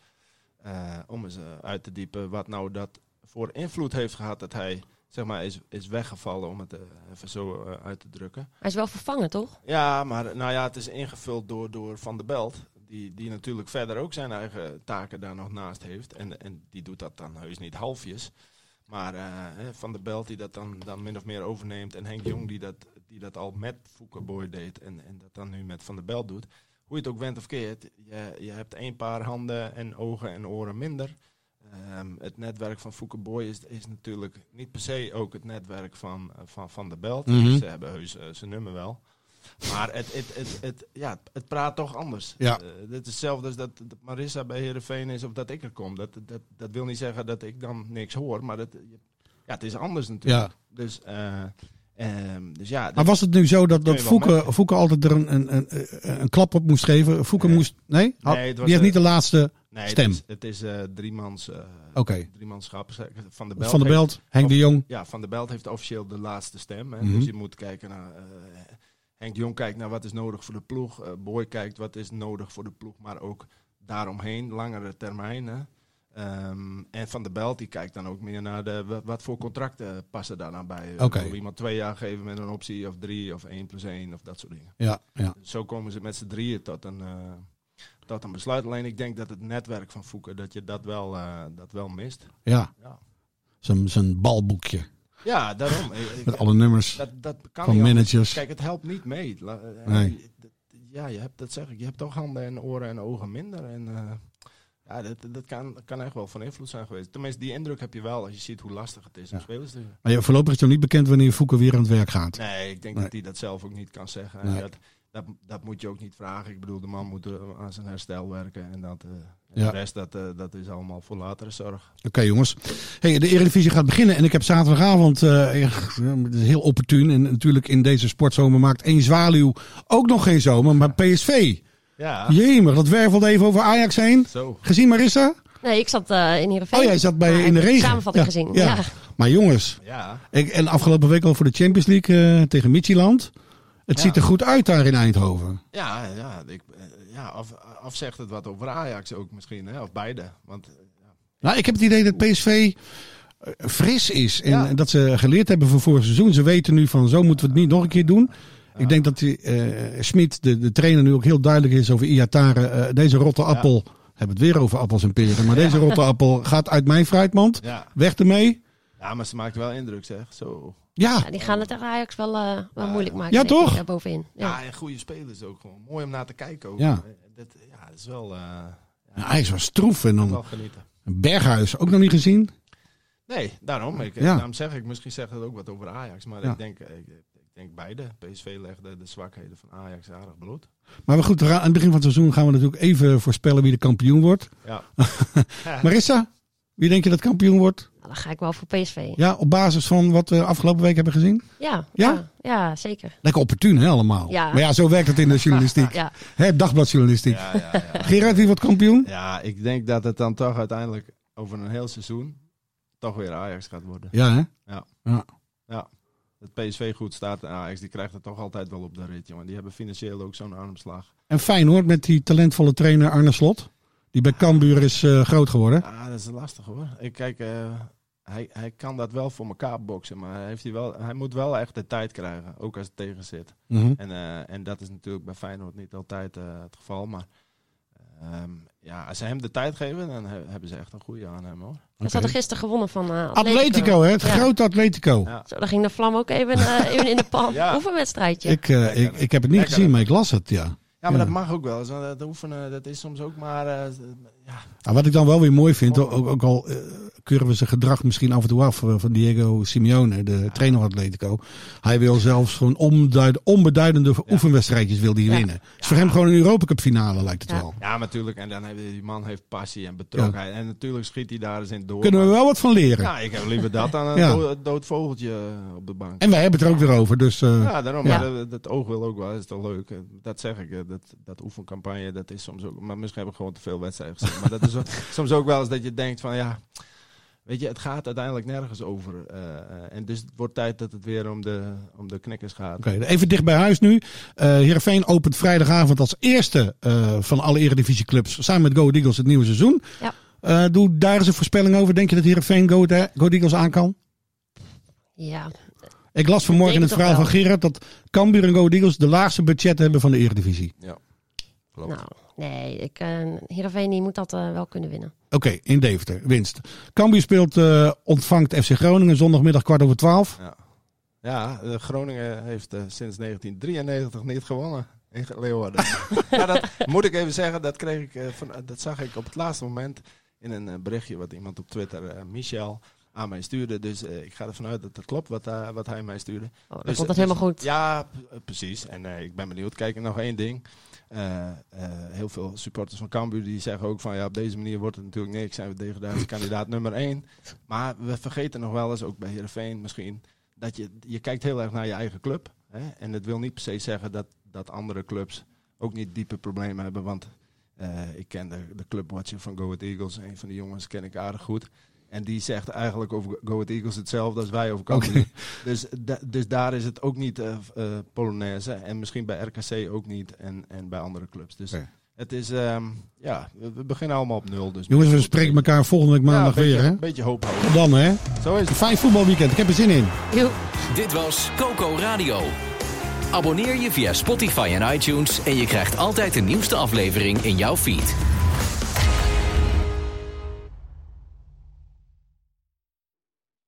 [1.07, 4.83] om eens uit te diepen wat nou dat voor invloed heeft gehad dat hij
[5.17, 6.81] zeg maar, is, is weggevallen, om het eh,
[7.13, 8.49] even zo eh, uit te drukken.
[8.59, 9.61] hij is wel vervangen, toch?
[9.65, 12.57] Ja, maar nou ja, het is ingevuld door, door Van der Belt.
[12.87, 16.13] Die, die natuurlijk verder ook zijn eigen taken daar nog naast heeft.
[16.13, 18.33] En, en die doet dat dan heus niet halfjes.
[18.85, 21.95] Maar eh, Van der Belt die dat dan, dan min of meer overneemt.
[21.95, 24.79] En Henk Jong die dat, die dat al met Foukeboy deed.
[24.79, 26.47] En, en dat dan nu met Van der Belt doet.
[26.85, 27.91] Hoe je het ook went of keert.
[27.95, 31.17] Je, je hebt een paar handen en ogen en oren minder.
[31.73, 35.97] Ehm, het netwerk van Fouke Boy is, is natuurlijk niet per se ook het netwerk
[35.97, 37.27] van, eh, van, van de Belt.
[37.27, 37.57] Mhm.
[37.57, 39.01] Ze hebben heus eh, zijn nummer wel.
[39.71, 42.35] Maar het, het, het, het, ja, het praat toch anders.
[42.39, 42.61] Ja.
[42.61, 45.71] Eh, het is hetzelfde als dat, dat Marissa bij Heerenveen is of dat ik er
[45.71, 45.95] kom.
[45.95, 48.69] Dat, dat, dat wil niet zeggen dat ik dan niks hoor, maar dat,
[49.47, 50.57] ja, het is anders natuurlijk.
[50.69, 51.45] Dus, eh,
[51.97, 54.45] ehm, dus ja, Maar was het nu zo dat, dat Fouke.
[54.53, 57.25] Fouke altijd er een, een, een, een klap op moest geven?
[57.25, 57.57] Fouke Nee.
[57.57, 57.75] moest...
[57.87, 58.15] Nee?
[58.21, 59.53] Had- Nee, het was, die heeft eh, niet de laatste...
[59.71, 60.11] nee, stem.
[60.11, 61.59] Het is, het is eh, driemans, eh
[61.95, 62.29] Oké.
[62.33, 62.91] driemanschap.
[63.29, 64.85] Van de Belt Van de heeft- Belt, Henk de Jong.
[64.87, 66.93] Ja, Van der Belt heeft officieel de laatste stem.
[66.93, 67.03] Hè?
[67.03, 67.13] Mhm.
[67.15, 68.15] Dus je moet kijken naar.
[68.15, 68.23] eh,
[69.17, 71.05] Henk de Jong kijkt naar wat is nodig voor de ploeg.
[71.05, 73.47] eh Boy kijkt wat is nodig voor de ploeg, maar ook
[73.79, 75.47] daaromheen, langere termijn.
[75.47, 75.57] Hè?
[76.17, 80.07] Ehm, en Van der Belt die kijkt dan ook meer naar de, wat, voor contracten
[80.11, 80.95] passen daar nou bij.
[80.97, 84.23] Wil iemand twee jaar geven met een optie of drie of één plus één of
[84.23, 84.75] dat soort dingen.
[84.77, 85.35] Ja, ja.
[85.41, 87.33] Zo komen ze met z'n drieën tot een, eh,
[88.07, 88.65] tot een besluit.
[88.65, 91.89] Alleen ik denk dat het netwerk van Fouke, dat je dat wel, eh, dat wel
[91.89, 92.27] mist.
[92.43, 92.75] ja.
[92.83, 92.99] Ja,
[93.87, 94.85] Zijn, balboekje
[95.25, 95.91] ja daarom.
[96.25, 98.33] Met alle nummers dat, dat kan van managers.
[98.33, 99.39] Kijk, het helpt niet mee.
[99.47, 99.55] Eh,
[99.87, 100.31] Nee.
[100.91, 101.79] Ja, je hebt, dat zeg ik.
[101.79, 103.65] Je hebt toch handen en oren en ogen minder.
[103.65, 103.89] En
[104.89, 107.13] ja, dat, dat kan, kan echt wel van invloed zijn geweest.
[107.13, 109.43] Tenminste, die indruk heb je wel als je ziet hoe lastig het is om Ja.
[109.43, 111.89] spelers te Maar ja, voorlopig is het nog niet bekend wanneer Fouke weer aan het
[111.89, 112.39] werk gaat.
[112.39, 113.03] Nee, ik denk Nee.
[113.05, 114.41] dat hij dat zelf ook niet kan zeggen.
[114.45, 114.61] Nee.
[114.61, 114.77] dat,
[115.11, 116.51] dat, dat moet je ook niet vragen.
[116.53, 118.73] Ik bedoel, de man moet eh, aan zijn herstel werken.
[118.73, 119.11] En, dat, eh,
[119.55, 119.71] Ja.
[119.71, 121.93] de rest, dat, eh, dat is allemaal voor latere zorg.
[122.03, 122.57] Oké jongens.
[123.01, 125.21] Hey, de Eredivisie gaat beginnen en ik heb zaterdagavond,
[126.35, 127.11] heel opportun.
[127.11, 129.53] En natuurlijk in deze sportzomer maakt één zwaluw
[129.87, 130.77] ook nog geen zomer.
[130.77, 131.59] Maar PSV,
[131.97, 134.27] Ja, jemig, dat wervelt even over Ajax heen.
[134.31, 134.59] zo.
[134.61, 135.35] Gezien Marissa?
[135.63, 136.79] Nee, ik zat eh, in Heerenveen.
[136.79, 137.89] Oh, jij zat bij Maar in de ik heb regen.
[137.89, 138.49] samenvatting Ja, gezien.
[138.53, 138.65] ja.
[138.75, 138.83] Ja.
[139.17, 143.31] Maar jongens, Ja, ik, en afgelopen week al voor de Champions League eh, tegen Midtjylland.
[143.87, 144.03] Het Ja.
[144.03, 145.61] ziet er goed uit daar in Eindhoven.
[145.71, 146.83] ja, ja, ik, eh,
[147.15, 147.33] ja
[147.93, 149.83] zegt het wat over Ajax ook misschien, hè?
[149.83, 150.23] of beide.
[150.45, 150.69] Want
[151.41, 152.73] Nou, ik heb het idee dat PSV
[153.59, 154.43] fris is.
[154.43, 154.75] En Ja.
[154.75, 156.33] dat ze geleerd hebben van vorig seizoen.
[156.33, 158.31] Ze weten nu van zo moeten we het niet nog een keer doen.
[158.79, 162.07] Ik denk dat die, eh Smit, de, de trainer, nu ook heel duidelijk is over
[162.07, 162.67] Iatare.
[162.67, 163.85] Eh, deze rotte appel,
[164.15, 165.47] hebben het weer over appels en peren.
[165.47, 167.61] Maar deze rotte appel gaat uit mijn fruitmand.
[167.63, 167.87] ja.
[167.95, 168.63] Weg ermee.
[169.01, 170.33] ja, maar ze maakt wel indruk, zeg.
[170.33, 170.75] Zo.
[170.93, 173.33] Ja, Ja, die gaan het Ajax wel, eh, wel moeilijk maken.
[173.37, 173.75] Ja, toch?
[173.75, 174.25] daar bovenin.
[174.35, 174.47] Ja.
[174.61, 175.81] Ja, en goede spelers ook gewoon.
[175.89, 176.79] Mooi om naar te kijken ook.
[176.79, 177.03] Ja.
[177.35, 178.41] Dat, ja, dat is wel, eh
[179.17, 180.05] ja, hij is wel stroef.
[180.05, 180.83] En wel dan genieten.
[181.05, 182.49] Berghuis, ook nog niet gezien.
[183.27, 184.01] Nee, daarom.
[184.01, 184.21] Ik, Ja.
[184.35, 186.25] Daarom zeg ik, misschien zegt het ook wat over Ajax.
[186.27, 186.51] Maar Ja.
[186.51, 187.05] ik, denk, ik
[187.57, 188.03] denk beide.
[188.19, 190.69] PSV legde de zwakheden van Ajax aardig bloot.
[191.05, 193.79] Maar goed, aan het begin van het seizoen gaan we natuurlijk even voorspellen wie de
[193.79, 194.49] kampioen wordt.
[194.67, 194.83] Ja.
[195.83, 196.31] Marissa,
[196.75, 197.91] wie denk je dat kampioen wordt?
[197.95, 199.13] Nou, dan ga ik wel voor PSV.
[199.15, 201.43] Ja, op basis van wat we afgelopen week hebben gezien?
[201.59, 202.13] Ja, Ja?
[202.13, 202.31] ja?
[202.41, 203.19] ja, zeker.
[203.23, 204.31] Lekker opportun, hè, allemaal.
[204.31, 204.53] Ja.
[204.53, 205.93] Maar ja, zo werkt het in de journalistiek.
[206.03, 206.13] Ja.
[206.35, 207.37] Hè, dagbladjournalistiek.
[207.37, 208.03] Ja, ja, ja.
[208.03, 209.05] Gerard, wie wordt kampioen?
[209.07, 212.37] ja, ik denk dat het dan toch uiteindelijk over een heel seizoen
[212.99, 214.09] toch weer Ajax gaat worden.
[214.13, 214.43] Ja, hè?
[214.73, 214.85] Ja.
[215.67, 215.89] ja.
[216.55, 219.27] Dat PSV goed staat en Ajax die krijgt het toch altijd wel op de rit,
[219.27, 219.47] jongen.
[219.47, 221.15] Die hebben financieel ook zo'n armslag.
[221.27, 223.71] En Feyenoord met die talentvolle trainer Arne Slot.
[224.11, 225.83] Die bij Cambuur is eh, groot geworden.
[225.83, 226.89] Ah, dat is lastig hoor.
[226.99, 227.81] Ik kijk, eh,
[228.23, 231.33] hij, hij kan dat wel voor elkaar boksen, maar hij, heeft hij, wel, hij moet
[231.33, 233.55] wel echt de tijd krijgen, ook als het tegen zit.
[233.67, 233.93] Mhm.
[233.97, 237.27] En, eh, en dat is natuurlijk bij Feyenoord niet altijd het geval, maar
[238.21, 238.51] ehm,
[238.81, 241.45] ja, als ze hem de tijd geven, dan he- hebben ze echt een goede aan
[241.45, 241.75] hem hoor.
[241.99, 243.59] Ze hadden gisteren gewonnen van eh, Atletico.
[243.59, 244.11] Atletico, hè?
[244.11, 244.29] Het Ja.
[244.29, 245.23] grote Atletico.
[245.27, 245.43] Ja.
[245.47, 247.53] Zo, dan ging de vlam ook even, eh, even in de pan.
[247.53, 247.75] Ja.
[247.75, 248.49] Oefenwedstrijdje.
[248.49, 249.75] Ik, eh, ik, ik heb het niet Lekker.
[249.77, 250.65] gezien, maar ik las het, ja.
[250.65, 251.19] Ja, maar Ja.
[251.19, 251.87] dat mag ook wel.
[251.87, 253.67] Dat oefenen, dat is soms ook maar...
[254.47, 256.77] ja, Nou, wat ik dan wel weer mooi vind, ook, ook al eh,
[257.23, 260.81] keuren we zijn gedrag misschien af en toe af eh, van Diego Simeone, de trainer
[260.81, 261.39] van Atletico.
[261.81, 265.61] Hij wil zelfs gewoon onbeduid, onbeduidende oefenwedstrijdjes wil die winnen.
[265.79, 267.57] is voor hem gewoon een Europa Cup finale, lijkt het Ja.
[267.61, 267.75] wel.
[267.81, 268.37] ja, natuurlijk.
[268.37, 270.55] En dan heeft die man heeft passie en betrokkenheid.
[270.55, 272.01] En natuurlijk schiet hij daar eens in door.
[272.01, 273.05] Kunnen we wel wat van leren.
[273.05, 274.35] Ja, ik heb liever dat dan een Ja.
[274.37, 276.23] dood, dood vogeltje eh, op de bank.
[276.23, 278.07] En wij hebben het er ook weer over, dus eh, Ja, daarom.
[278.07, 278.19] Ja.
[278.19, 279.29] Maar dat, dat oog wil ook wel.
[279.29, 279.93] Dat is toch leuk.
[280.23, 280.89] Dat zeg ik.
[280.89, 282.81] Dat, dat oefencampagne, dat is soms ook...
[282.81, 284.36] Maar misschien heb ik gewoon te veel wedstrijden gezien.
[284.41, 286.37] maar dat is ook- soms ook wel eens dat je denkt van...
[286.37, 286.59] Ja,
[287.43, 289.27] weet je, het gaat uiteindelijk nergens over.
[289.27, 292.53] eh, eh, en dus het wordt tijd dat het weer om de, om de knikkers
[292.53, 292.77] gaat.
[292.77, 294.01] Oké, even dicht bij huis nu.
[294.35, 299.17] Eh Heerenveen opent vrijdagavond als eerste eh, van alle eredivisieclubs samen met Go Ahead Eagles
[299.17, 299.83] het nieuwe seizoen.
[300.01, 300.15] Ja.
[300.41, 301.95] Eh, doe daar eens een voorspelling over.
[301.95, 303.95] Denk je dat Heerenveen Go Ahead Go Eagles aan kan?
[305.15, 305.51] Ja,
[306.13, 309.07] Ik las vanmorgen in het verhaal van Gerard dat Cambuur en Go Ahead Eagles de
[309.07, 310.75] laagste budget hebben van de eredivisie.
[311.73, 311.89] Klopt.
[311.95, 312.77] nou, nee.
[312.77, 315.13] Ik, uh, Heerenveen die moet dat eh, wel kunnen winnen.
[315.31, 316.61] Oké, in Deventer, winst.
[316.93, 320.39] Cambuur speelt, eh, ontvangt FC Groningen zondagmiddag kwart over twaalf.
[321.23, 325.85] Ja, eh, Groningen heeft eh, sinds 1993 niet gewonnen in Leeuwarden.
[326.31, 327.63] ja, dat moet ik even zeggen.
[327.63, 330.01] Dat, kreeg ik, eh, van, dat zag ik op het laatste moment.
[330.39, 332.81] in een berichtje wat iemand op Twitter, eh, Michel,
[333.13, 333.79] aan mij stuurde.
[333.79, 335.45] Dus eh, ik ga ervan uit dat het klopt wat,
[335.75, 336.45] wat hij mij stuurde.
[336.45, 337.63] Oh, dan Dus- komt dat dus- helemaal goed.
[337.63, 338.09] Ja,
[338.45, 338.87] precies.
[338.87, 339.75] En eh, ik ben benieuwd.
[339.75, 340.65] Kijk, nog één ding.
[341.09, 341.57] Eh, eh,
[342.11, 345.05] heel veel supporters van Cambuur die zeggen ook van ja, op deze manier wordt het
[345.05, 345.55] natuurlijk niks.
[345.55, 347.25] Zijn we degradatiekandidaat nummer één.
[347.67, 350.23] Maar we vergeten nog wel eens, ook bij Heerenveen misschien,
[350.55, 352.53] dat je, je kijkt heel erg naar je eigen club.
[352.69, 352.89] Hè?
[352.89, 355.45] En het wil niet per se zeggen dat, dat andere clubs
[355.79, 357.03] ook niet diepe problemen hebben.
[357.03, 357.29] Want
[357.77, 360.17] eh, ik ken de, de clubwatcher van Go Ahead Eagles.
[360.17, 361.71] Een van die jongens ken ik aardig goed.
[362.17, 365.09] En die zegt eigenlijk over Go Ahead Eagles hetzelfde als wij over Cambuur.
[365.11, 365.25] Oké.
[365.65, 368.73] Dus, da- dus daar is het ook niet eh eh, Polonaise.
[368.73, 370.37] En misschien bij RKC ook niet.
[370.37, 371.57] En, en bij andere clubs.
[371.57, 371.73] Dus
[372.15, 372.83] het is, ehm,
[373.19, 374.73] ja, we, we beginnen allemaal op nul.
[374.73, 376.83] Dus Jongens, we spreken elkaar volgende week maandag ja, een beetje, weer.
[376.85, 376.91] Hè?
[376.91, 377.73] Een beetje hoop houden.
[377.75, 378.15] Dan, hè?
[378.43, 378.77] Zo is het.
[378.77, 379.51] Fijn voetbalweekend.
[379.51, 380.07] Ik heb er zin in.
[380.95, 382.41] Dit was Coco Radio.
[383.31, 387.77] Abonneer je via Spotify en iTunes en je krijgt altijd de nieuwste aflevering in jouw
[387.77, 388.15] feed.